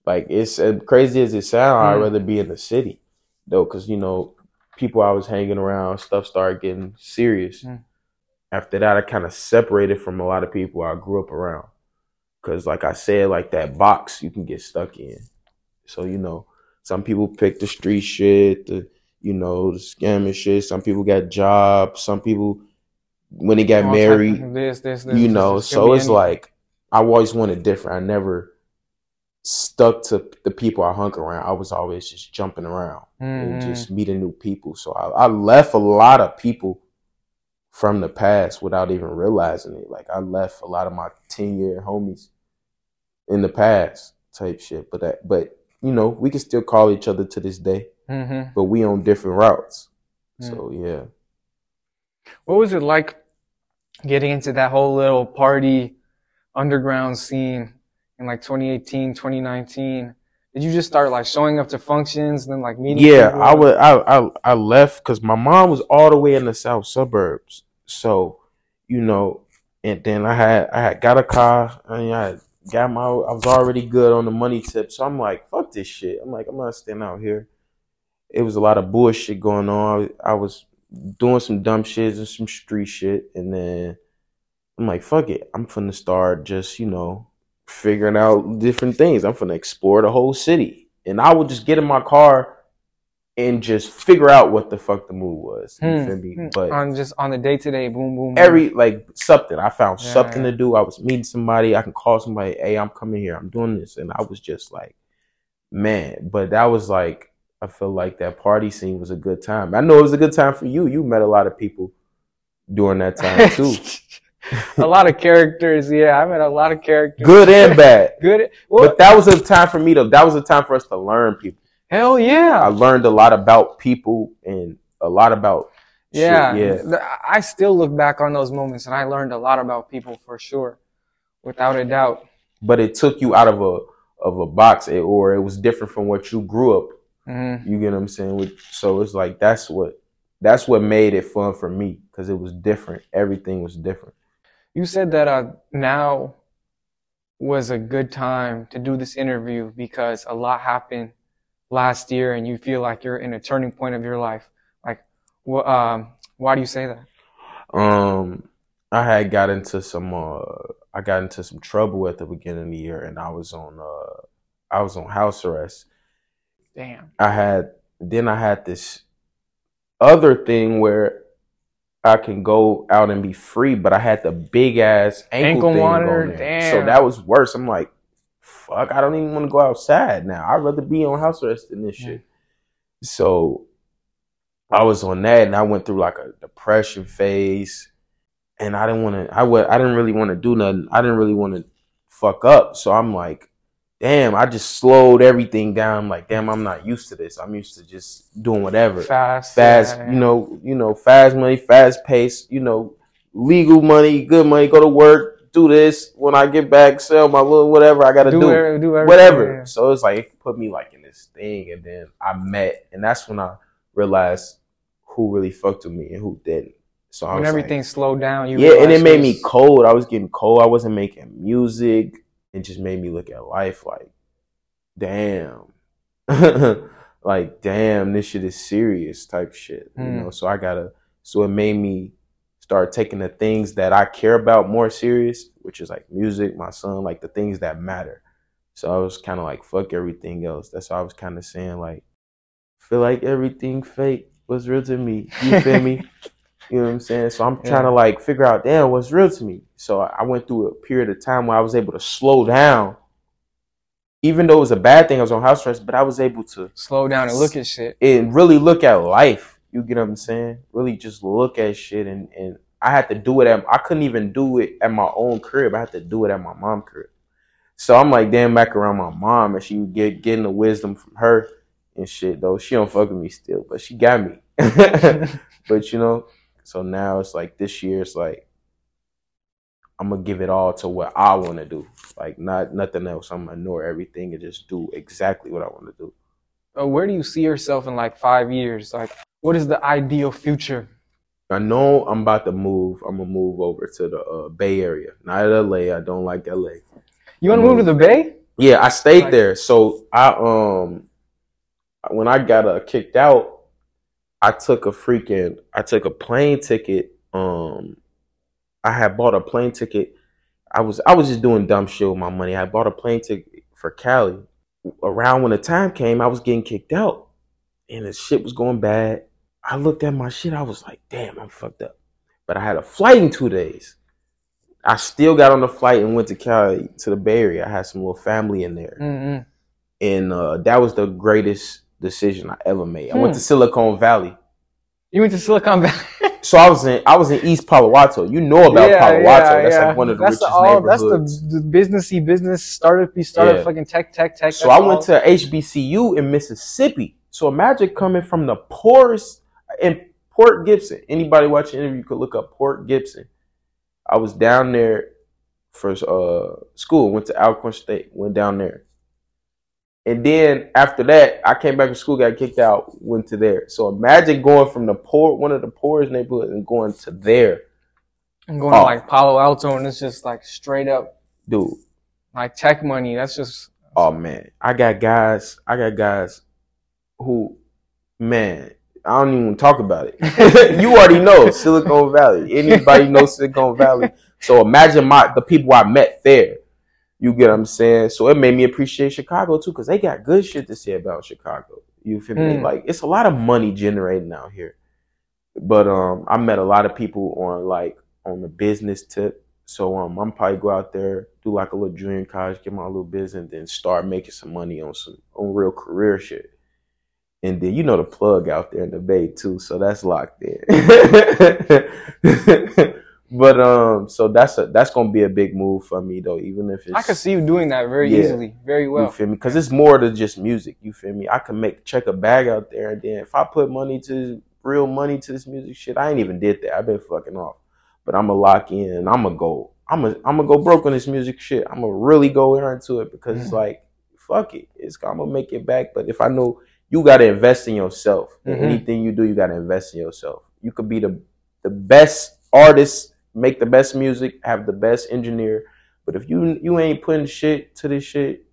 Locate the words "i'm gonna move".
293.08-293.60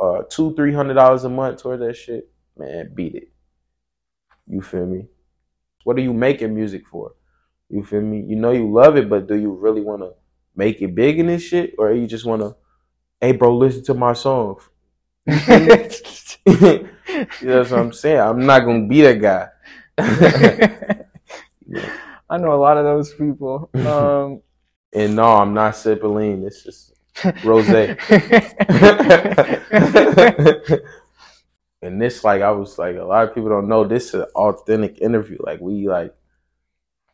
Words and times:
uh, 0.00 0.22
two 0.28 0.54
three 0.54 0.72
hundred 0.72 0.94
dollars 0.94 1.24
a 1.24 1.28
month 1.28 1.62
toward 1.62 1.80
that 1.80 1.94
shit, 1.94 2.30
man, 2.56 2.90
beat 2.94 3.14
it. 3.14 3.32
You 4.46 4.62
feel 4.62 4.86
me? 4.86 5.06
What 5.84 5.96
are 5.96 6.00
you 6.02 6.12
making 6.12 6.54
music 6.54 6.86
for? 6.86 7.14
You 7.70 7.84
feel 7.84 8.00
me? 8.02 8.20
You 8.22 8.36
know 8.36 8.50
you 8.52 8.70
love 8.72 8.96
it, 8.96 9.08
but 9.08 9.26
do 9.28 9.36
you 9.36 9.52
really 9.52 9.80
want 9.80 10.02
to 10.02 10.12
make 10.56 10.80
it 10.82 10.94
big 10.94 11.18
in 11.18 11.26
this 11.28 11.42
shit, 11.42 11.74
or 11.78 11.92
you 11.92 12.06
just 12.06 12.26
want 12.26 12.42
to, 12.42 12.56
hey, 13.20 13.32
bro, 13.32 13.56
listen 13.56 13.84
to 13.84 13.94
my 13.94 14.12
song? 14.12 14.56
you 15.26 15.36
know 16.46 17.58
what 17.60 17.72
I'm 17.72 17.92
saying? 17.92 18.20
I'm 18.20 18.46
not 18.46 18.60
gonna 18.60 18.86
be 18.88 19.02
that 19.02 19.20
guy. 19.20 19.48
I 22.30 22.38
know 22.38 22.52
a 22.52 22.60
lot 22.60 22.76
of 22.76 22.84
those 22.84 23.14
people. 23.14 23.70
Um, 23.74 24.42
and 24.94 25.16
no, 25.16 25.36
I'm 25.36 25.52
not 25.52 25.76
sipping 25.76 26.14
lean. 26.14 26.44
It's 26.44 26.62
just 26.62 26.94
rose. 27.44 27.68
and 31.82 32.00
this, 32.00 32.24
like, 32.24 32.40
I 32.40 32.50
was 32.52 32.78
like, 32.78 32.96
a 32.96 33.02
lot 33.02 33.28
of 33.28 33.34
people 33.34 33.50
don't 33.50 33.68
know 33.68 33.86
this 33.86 34.08
is 34.08 34.14
an 34.14 34.22
authentic 34.34 35.02
interview. 35.02 35.36
Like, 35.40 35.60
we 35.60 35.86
like 35.88 36.14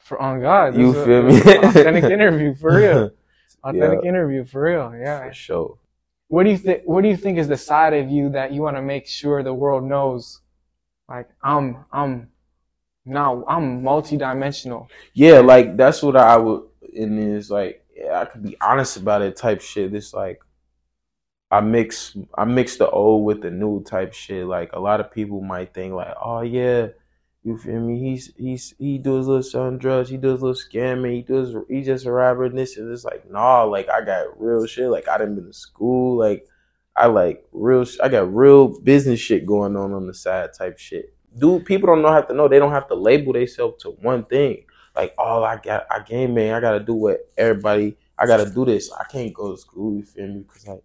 for 0.04 0.20
on 0.20 0.42
God, 0.42 0.76
you 0.76 0.92
feel 0.92 1.22
me? 1.22 1.38
authentic 1.38 2.04
interview 2.04 2.54
for 2.54 2.76
real. 2.76 3.10
Authentic 3.62 4.00
yeah. 4.02 4.08
interview 4.08 4.44
for 4.44 4.62
real. 4.62 4.94
Yeah, 4.94 5.28
for 5.28 5.32
sure. 5.32 5.78
What 6.28 6.44
do 6.44 6.50
you 6.50 6.58
think? 6.58 6.82
What 6.84 7.02
do 7.02 7.08
you 7.08 7.16
think 7.16 7.38
is 7.38 7.48
the 7.48 7.56
side 7.56 7.94
of 7.94 8.10
you 8.10 8.28
that 8.30 8.52
you 8.52 8.60
want 8.60 8.76
to 8.76 8.82
make 8.82 9.06
sure 9.06 9.42
the 9.42 9.54
world 9.54 9.82
knows? 9.82 10.42
Like, 11.08 11.30
I'm, 11.42 11.86
I'm, 11.90 12.28
now 13.04 13.44
I'm 13.46 13.82
multi-dimensional. 13.82 14.88
Yeah, 15.12 15.40
like 15.40 15.76
that's 15.76 16.02
what 16.02 16.16
I 16.16 16.36
would. 16.36 16.62
And 16.96 17.18
is 17.18 17.50
like, 17.50 17.84
yeah, 17.96 18.20
I 18.20 18.24
could 18.24 18.42
be 18.42 18.56
honest 18.60 18.96
about 18.96 19.22
it. 19.22 19.36
Type 19.36 19.60
shit. 19.60 19.94
It's 19.94 20.14
like 20.14 20.40
I 21.50 21.60
mix 21.60 22.16
I 22.36 22.44
mix 22.44 22.76
the 22.76 22.88
old 22.88 23.24
with 23.24 23.42
the 23.42 23.50
new 23.50 23.82
type 23.84 24.12
shit. 24.12 24.46
Like 24.46 24.72
a 24.72 24.80
lot 24.80 25.00
of 25.00 25.12
people 25.12 25.40
might 25.40 25.74
think 25.74 25.94
like, 25.94 26.14
oh 26.22 26.40
yeah, 26.40 26.88
you 27.42 27.58
feel 27.58 27.80
me? 27.80 27.98
He's 28.00 28.32
he's 28.36 28.74
he 28.78 28.98
does 28.98 29.26
little 29.26 29.42
selling 29.42 29.78
drugs, 29.78 30.08
he 30.08 30.16
does 30.16 30.42
little 30.42 30.54
scamming, 30.54 31.14
he 31.14 31.22
does 31.22 31.54
he 31.68 31.82
just 31.82 32.06
a 32.06 32.12
rapper 32.12 32.44
and 32.44 32.58
this 32.58 32.76
and 32.76 32.90
it's 32.90 33.04
like 33.04 33.30
nah, 33.30 33.64
like 33.64 33.88
I 33.88 34.02
got 34.04 34.40
real 34.40 34.66
shit. 34.66 34.88
Like 34.88 35.08
I 35.08 35.18
didn't 35.18 35.36
been 35.36 35.46
to 35.46 35.52
school, 35.52 36.18
like 36.18 36.46
I 36.96 37.06
like 37.06 37.44
real 37.52 37.84
I 38.02 38.08
got 38.08 38.34
real 38.34 38.80
business 38.80 39.20
shit 39.20 39.46
going 39.46 39.76
on 39.76 39.92
on 39.92 40.06
the 40.06 40.14
side 40.14 40.50
type 40.56 40.78
shit. 40.78 41.14
Dude, 41.36 41.64
people 41.64 41.88
don't 41.88 42.02
know 42.02 42.12
have 42.12 42.28
to 42.28 42.34
know 42.34 42.48
they 42.48 42.58
don't 42.58 42.72
have 42.72 42.88
to 42.88 42.94
label 42.94 43.32
themselves 43.32 43.82
to 43.82 43.90
one 43.90 44.24
thing. 44.24 44.64
Like, 44.94 45.14
oh, 45.18 45.42
I 45.42 45.56
got 45.56 45.86
I 45.90 46.00
game 46.00 46.34
man, 46.34 46.54
I 46.54 46.60
gotta 46.60 46.80
do 46.80 46.94
what 46.94 47.28
everybody 47.36 47.96
I 48.18 48.26
gotta 48.26 48.48
do 48.48 48.64
this. 48.64 48.92
I 48.92 49.04
can't 49.04 49.34
go 49.34 49.52
to 49.52 49.60
school, 49.60 49.96
you 49.96 50.04
feel 50.04 50.28
me? 50.28 50.40
Because 50.40 50.66
like 50.66 50.82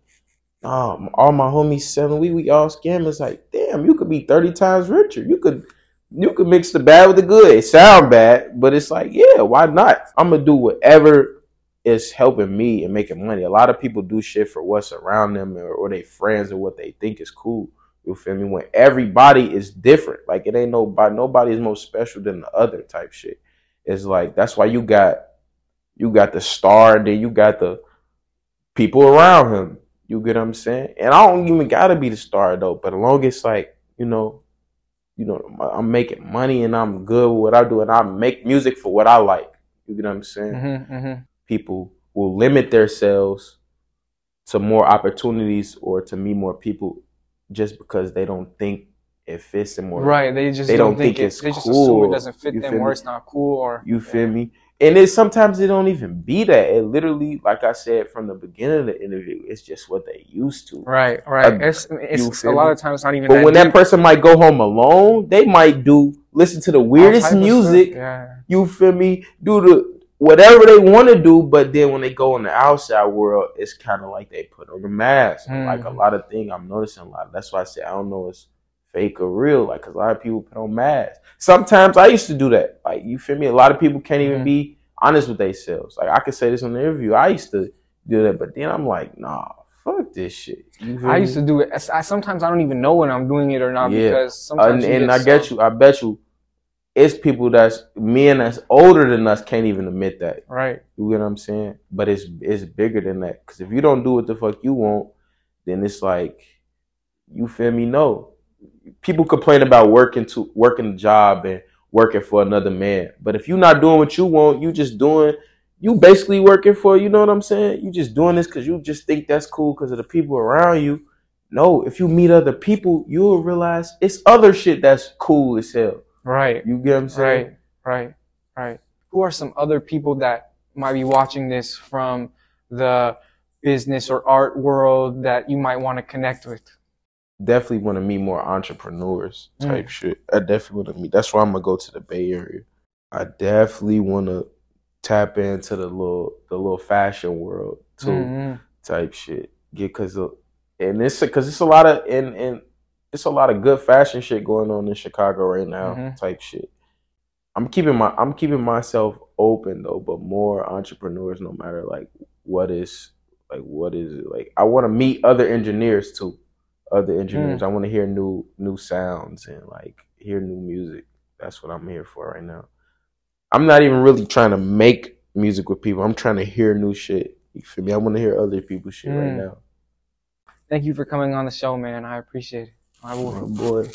um, 0.62 1.10
all 1.14 1.32
my 1.32 1.46
homies 1.46 1.84
selling 1.84 2.20
we 2.20 2.32
we 2.32 2.50
all 2.50 2.68
scammers. 2.68 3.20
Like, 3.20 3.50
damn, 3.52 3.86
you 3.86 3.96
could 3.96 4.10
be 4.10 4.22
thirty 4.22 4.52
times 4.52 4.90
richer. 4.90 5.24
You 5.24 5.38
could 5.38 5.66
you 6.12 6.34
could 6.34 6.48
mix 6.48 6.72
the 6.72 6.80
bad 6.80 7.08
with 7.08 7.16
the 7.16 7.22
good. 7.22 7.56
It 7.56 7.62
sound 7.64 8.10
bad, 8.10 8.60
but 8.60 8.74
it's 8.74 8.92
like, 8.92 9.12
yeah, 9.12 9.42
why 9.42 9.68
not? 9.68 10.08
I'm 10.18 10.32
gonna 10.32 10.44
do 10.44 10.56
whatever 10.56 11.44
is 11.86 12.12
helping 12.12 12.56
me 12.56 12.84
and 12.84 12.94
making 12.94 13.26
money. 13.26 13.44
A 13.44 13.50
lot 13.50 13.70
of 13.70 13.80
people 13.80 14.02
do 14.02 14.22
shit 14.22 14.50
for 14.50 14.62
what's 14.62 14.92
around 14.92 15.34
them 15.34 15.58
or, 15.58 15.72
or 15.72 15.90
their 15.90 16.04
friends 16.04 16.52
or 16.52 16.58
what 16.58 16.76
they 16.76 16.96
think 17.00 17.22
is 17.22 17.32
cool. 17.32 17.70
You 18.06 18.16
feel 18.16 18.36
me? 18.36 18.46
When 18.46 18.64
everybody 18.74 19.54
is 19.54 19.72
different, 19.72 20.22
like 20.28 20.44
it 20.46 20.56
ain't 20.56 20.72
nobody, 20.72 21.16
nobody 21.16 21.54
is 21.54 21.60
more 21.60 21.76
special 21.76 22.22
than 22.22 22.42
the 22.42 22.52
other 22.52 22.82
type 22.82 23.14
shit. 23.14 23.40
It's 23.86 24.06
like 24.06 24.36
that's 24.36 24.58
why 24.58 24.66
you 24.66 24.82
got 24.82 25.20
you 25.96 26.10
got 26.10 26.34
the 26.34 26.42
star, 26.42 27.04
then 27.04 27.20
you 27.20 27.30
got 27.30 27.60
the 27.60 27.82
people 28.74 29.04
around 29.04 29.54
him. 29.54 29.78
You 30.08 30.22
get 30.22 30.36
what 30.36 30.42
I'm 30.42 30.54
saying? 30.54 30.96
And 31.00 31.14
I 31.14 31.28
don't 31.28 31.48
even 31.48 31.68
gotta 31.68 31.96
be 31.96 32.10
the 32.10 32.18
star 32.18 32.58
though, 32.58 32.76
but 32.76 32.94
as 32.94 33.00
long 33.00 33.24
as 33.26 33.44
like 33.44 33.78
you 33.98 34.06
know 34.06 34.42
you 35.20 35.26
know, 35.26 35.70
I'm 35.74 35.92
making 35.92 36.32
money 36.32 36.64
and 36.64 36.74
I'm 36.74 37.04
good 37.04 37.30
with 37.30 37.42
what 37.42 37.54
I 37.54 37.68
do 37.68 37.82
and 37.82 37.92
I 37.92 38.02
make 38.04 38.46
music 38.46 38.78
for 38.78 38.94
what 38.94 39.06
I 39.06 39.18
like. 39.18 39.52
You 39.86 39.96
get 39.96 40.06
what 40.06 40.12
I'm 40.12 40.24
saying? 40.24 40.54
Mm-hmm, 40.54 40.94
mm-hmm. 40.94 41.22
People 41.46 41.92
will 42.14 42.38
limit 42.38 42.72
themselves 42.72 43.58
to 44.46 44.60
more 44.60 44.86
opportunities 44.86 45.78
or 45.82 46.02
to 46.04 46.16
meet 46.16 46.36
more 46.36 46.54
people 46.54 47.04
just 47.52 47.78
because 47.78 48.14
they 48.14 48.26
don't 48.26 48.58
think 48.58 48.88
it 49.26 49.42
fits 49.42 49.76
them 49.76 49.94
or 49.94 50.02
right. 50.02 50.34
They 50.34 50.52
just 50.52 50.68
they 50.68 50.78
don't, 50.78 50.98
think, 50.98 51.18
think, 51.18 51.28
it's 51.28 51.42
they 51.42 51.52
just 51.52 51.64
cool. 51.64 52.02
assume 52.04 52.12
it 52.12 52.14
doesn't 52.16 52.34
fit 52.34 52.62
them 52.62 52.76
or 52.76 52.88
me? 52.88 52.92
it's 52.92 53.04
not 53.04 53.26
cool 53.26 53.58
or 53.58 53.84
you 53.86 54.00
feel 54.00 54.28
yeah. 54.28 54.28
me? 54.28 54.52
and 54.82 54.98
it 54.98 55.08
sometimes 55.08 55.60
it 55.60 55.68
don't 55.68 55.90
even 55.90 56.22
be 56.22 56.46
that. 56.46 56.70
It 56.70 56.84
literally, 56.84 57.42
like 57.44 57.64
I 57.64 57.74
said 57.74 58.10
from 58.10 58.28
the 58.28 58.34
beginning 58.34 58.80
of 58.80 58.86
the 58.86 59.04
interview, 59.04 59.42
it's 59.46 59.62
just 59.62 59.90
what 59.90 60.06
they 60.06 60.26
used 60.30 60.70
to. 60.70 60.82
Right, 60.84 61.26
right. 61.28 61.62
It's, 61.62 61.88
it's 61.92 62.44
a 62.46 62.52
lot 62.52 62.68
me? 62.68 62.72
of 62.72 62.78
times 62.78 63.04
not 63.04 63.14
even. 63.14 63.28
But 63.28 63.36
that 63.36 63.44
when 63.44 63.54
deep. 63.56 63.64
that 63.64 63.74
person 63.74 64.02
might 64.02 64.22
go 64.22 64.38
home 64.38 64.62
alone, 64.62 65.28
they 65.28 65.46
might 65.46 65.84
do 65.84 66.14
listen 66.32 66.62
to 66.62 66.72
the 66.72 66.80
weirdest 66.80 67.36
music. 67.36 67.90
Yeah. 67.92 68.36
You 68.48 68.66
feel 68.66 68.94
me? 68.94 69.26
Do 69.44 69.62
the 69.62 69.99
whatever 70.20 70.66
they 70.66 70.78
want 70.78 71.08
to 71.08 71.18
do, 71.18 71.42
but 71.42 71.74
then 71.74 71.92
when 71.92 72.02
they 72.02 72.14
go 72.14 72.36
in 72.36 72.44
the 72.44 72.52
outside 72.52 73.06
world, 73.06 73.50
it's 73.56 73.74
kind 73.74 74.04
of 74.04 74.12
like 74.12 74.30
they 74.30 74.44
put 74.44 74.70
on 74.70 74.86
a 74.86 74.88
mask. 74.88 75.48
Mm. 75.50 75.66
Like 75.66 75.86
a 75.86 75.90
lot 75.90 76.14
of 76.14 76.30
things, 76.30 76.52
I'm 76.54 76.68
noticing 76.68 77.04
a 77.04 77.10
lot. 77.10 77.34
That's 77.34 77.52
why 77.52 77.62
I 77.62 77.64
say 77.64 77.82
I 77.82 77.92
don't 77.92 78.10
know 78.10 78.30
it's 78.30 78.48
fake 78.94 79.20
or 79.22 79.32
real. 79.32 79.66
Like, 79.66 79.84
cause 79.84 79.96
a 79.96 79.98
lot 79.98 80.12
of 80.12 80.22
people 80.22 80.42
put 80.42 80.58
on 80.58 80.76
masks. 80.76 81.20
Sometimes 81.38 81.98
I 81.98 82.08
used 82.08 82.28
to 82.28 82.34
do 82.34 82.50
that. 82.50 82.82
Like, 82.86 83.04
you 83.04 83.18
feel 83.18 83.38
me? 83.38 83.48
A 83.48 83.54
lot 83.54 83.72
of 83.72 83.80
people 83.80 84.02
can't 84.02 84.22
even 84.22 84.38
mm-hmm. 84.38 84.44
be 84.44 84.78
honest 85.02 85.30
with 85.30 85.38
themselves. 85.38 85.98
Like, 85.98 86.10
I 86.10 86.20
could 86.20 86.36
say 86.36 86.50
this 86.50 86.64
on 86.64 86.74
the 86.74 86.80
interview. 86.82 87.14
I 87.14 87.30
used 87.30 87.52
to 87.52 87.72
do 88.08 88.24
that, 88.24 88.38
but 88.38 88.54
then 88.56 88.70
I'm 88.70 88.86
like, 88.86 89.18
nah, 89.18 89.48
fuck 89.86 90.12
this 90.14 90.34
shit. 90.34 90.66
I 91.06 91.18
used 91.18 91.36
to 91.36 91.42
do 91.42 91.62
it. 91.62 91.70
I, 91.94 92.02
sometimes 92.02 92.44
I 92.44 92.50
don't 92.50 92.62
even 92.62 92.82
know 92.82 92.96
when 92.96 93.10
I'm 93.10 93.28
doing 93.28 93.52
it 93.52 93.62
or 93.62 93.72
not 93.72 93.92
yeah. 93.92 94.10
because 94.10 94.38
sometimes. 94.38 94.84
and, 94.84 95.04
and 95.04 95.12
I 95.12 95.24
get 95.24 95.50
you. 95.50 95.62
I 95.62 95.70
bet 95.70 96.02
you. 96.02 96.20
It's 97.00 97.18
people 97.18 97.50
that's 97.50 97.84
men 97.96 98.40
that's 98.40 98.60
older 98.70 99.10
than 99.10 99.26
us 99.26 99.42
can't 99.42 99.66
even 99.66 99.88
admit 99.88 100.20
that. 100.20 100.44
Right. 100.48 100.82
You 100.98 101.10
get 101.10 101.20
what 101.20 101.26
I'm 101.26 101.38
saying? 101.38 101.78
But 101.90 102.10
it's 102.10 102.26
it's 102.42 102.66
bigger 102.66 103.00
than 103.00 103.22
that. 103.22 103.46
Because 103.46 103.62
if 103.62 103.72
you 103.72 103.80
don't 103.80 104.04
do 104.04 104.14
what 104.14 104.28
the 104.28 104.36
fuck 104.36 104.64
you 104.64 104.74
want, 104.74 105.10
then 105.66 105.84
it's 105.86 106.02
like, 106.02 106.42
you 107.34 107.48
feel 107.48 107.72
me? 107.72 107.86
No, 107.86 108.34
people 109.02 109.24
complain 109.24 109.62
about 109.62 109.92
working 109.92 110.26
to 110.26 110.52
working 110.54 110.94
a 110.94 110.96
job 110.98 111.46
and 111.46 111.62
working 111.92 112.22
for 112.22 112.42
another 112.42 112.72
man. 112.72 113.12
But 113.22 113.36
if 113.36 113.48
you're 113.48 113.58
not 113.58 113.80
doing 113.80 113.98
what 113.98 114.18
you 114.18 114.26
want, 114.26 114.62
you 114.62 114.72
just 114.72 114.98
doing 114.98 115.36
you 115.80 115.96
basically 115.96 116.42
working 116.42 116.76
for, 116.76 116.98
you 116.98 117.08
know 117.10 117.22
what 117.22 117.30
I'm 117.30 117.42
saying? 117.42 117.82
You 117.82 117.92
just 117.92 118.14
doing 118.14 118.36
this 118.36 118.48
because 118.48 118.68
you 118.68 118.82
just 118.82 119.08
think 119.08 119.28
that's 119.28 119.46
cool 119.46 119.74
because 119.74 119.92
of 119.92 119.98
the 119.98 120.04
people 120.04 120.38
around 120.38 120.84
you. 120.84 121.02
No, 121.52 121.84
if 121.84 122.00
you 122.00 122.08
meet 122.08 122.30
other 122.30 122.54
people, 122.54 123.06
you'll 123.08 123.42
realize 123.42 123.94
it's 124.02 124.22
other 124.26 124.54
shit 124.54 124.82
that's 124.82 125.14
cool 125.18 125.58
as 125.58 125.72
hell. 125.72 126.02
Right. 126.24 126.66
You 126.66 126.78
get 126.78 126.94
what 126.94 126.98
I'm 126.98 127.10
saying? 127.10 127.46
Right, 127.86 128.06
right, 128.06 128.14
right. 128.58 128.80
Who 129.10 129.22
are 129.22 129.32
some 129.32 129.54
other 129.58 129.80
people 129.80 130.16
that 130.16 130.54
might 130.76 130.94
be 130.94 131.04
watching 131.04 131.50
this 131.50 131.76
from 131.76 132.32
the 132.70 133.18
business 133.62 134.10
or 134.10 134.28
art 134.28 134.58
world 134.58 135.24
that 135.24 135.50
you 135.50 135.58
might 135.58 135.78
want 135.78 135.98
to 135.98 136.04
connect 136.04 136.46
with? 136.46 136.62
definitely 137.44 137.78
want 137.80 137.96
to 137.96 138.02
meet 138.02 138.18
more 138.18 138.42
entrepreneurs 138.42 139.50
type 139.60 139.86
mm. 139.86 139.90
shit. 139.90 140.22
I 140.32 140.40
definitely 140.40 140.76
want 140.76 140.88
to 140.90 141.02
meet. 141.02 141.12
That's 141.12 141.34
why 141.34 141.42
I'm 141.42 141.52
gonna 141.52 141.64
go 141.64 141.78
to 141.78 141.92
the 141.92 142.00
Bay 142.00 142.32
Area. 142.32 142.62
I 143.12 143.26
definitely 143.26 144.02
want 144.02 144.28
to 144.28 144.48
tap 145.02 145.38
into 145.38 145.76
the 145.76 145.88
little 145.88 146.34
the 146.50 146.58
little 146.58 146.78
fashion 146.78 147.40
world 147.40 147.80
too, 147.98 148.08
mm-hmm. 148.08 148.56
type 148.84 149.14
shit. 149.14 149.52
Get 149.74 149.88
because 149.88 150.16
and 150.18 151.02
it's 151.02 151.20
because 151.20 151.48
it's 151.48 151.60
a 151.60 151.66
lot 151.66 151.86
of 151.86 152.06
and 152.10 152.36
and 152.36 152.62
it's 153.12 153.26
a 153.26 153.30
lot 153.30 153.50
of 153.50 153.62
good 153.62 153.80
fashion 153.80 154.22
shit 154.22 154.44
going 154.44 154.72
on 154.72 154.88
in 154.88 154.94
Chicago 154.94 155.44
right 155.44 155.68
now, 155.68 155.94
mm-hmm. 155.94 156.16
type 156.16 156.42
shit. 156.42 156.70
I'm 157.56 157.68
keeping 157.68 157.96
my 157.96 158.14
I'm 158.18 158.34
keeping 158.34 158.62
myself 158.62 159.18
open 159.38 159.84
though, 159.84 160.04
but 160.06 160.22
more 160.22 160.70
entrepreneurs, 160.70 161.42
no 161.42 161.54
matter 161.54 161.84
like 161.84 162.08
what 162.44 162.72
is 162.72 163.12
like 163.52 163.62
what 163.62 163.96
is 163.96 164.14
it 164.14 164.30
like. 164.30 164.54
I 164.56 164.64
want 164.64 164.86
to 164.86 164.90
meet 164.90 165.24
other 165.26 165.48
engineers 165.48 166.14
too 166.14 166.40
other 166.92 167.20
engineers. 167.20 167.62
Mm. 167.62 167.64
I 167.64 167.68
want 167.68 167.86
to 167.86 167.92
hear 167.92 168.08
new 168.08 168.46
new 168.58 168.78
sounds 168.78 169.48
and 169.48 169.66
like 169.68 169.96
hear 170.18 170.40
new 170.40 170.58
music. 170.58 171.06
That's 171.40 171.64
what 171.64 171.72
I'm 171.72 171.88
here 171.88 172.06
for 172.06 172.32
right 172.32 172.44
now. 172.44 172.68
I'm 173.52 173.66
not 173.66 173.82
even 173.82 174.02
really 174.02 174.26
trying 174.26 174.52
to 174.52 174.58
make 174.58 175.18
music 175.34 175.70
with 175.70 175.82
people. 175.82 176.04
I'm 176.04 176.14
trying 176.14 176.36
to 176.36 176.46
hear 176.46 176.74
new 176.74 176.94
shit. 176.94 177.38
You 177.54 177.62
feel 177.62 177.84
me? 177.84 177.94
I 177.94 177.98
want 177.98 178.16
to 178.16 178.22
hear 178.22 178.40
other 178.40 178.62
people's 178.62 178.96
shit 178.96 179.12
mm. 179.12 179.20
right 179.20 179.36
now. 179.36 179.58
Thank 180.70 180.84
you 180.84 180.94
for 180.94 181.06
coming 181.06 181.34
on 181.34 181.46
the 181.46 181.52
show, 181.52 181.76
man. 181.78 182.06
I 182.06 182.18
appreciate 182.18 182.68
it. 182.68 182.74
I 183.02 183.16
will. 183.16 183.34
Oh, 183.34 183.48
boy. 183.48 183.90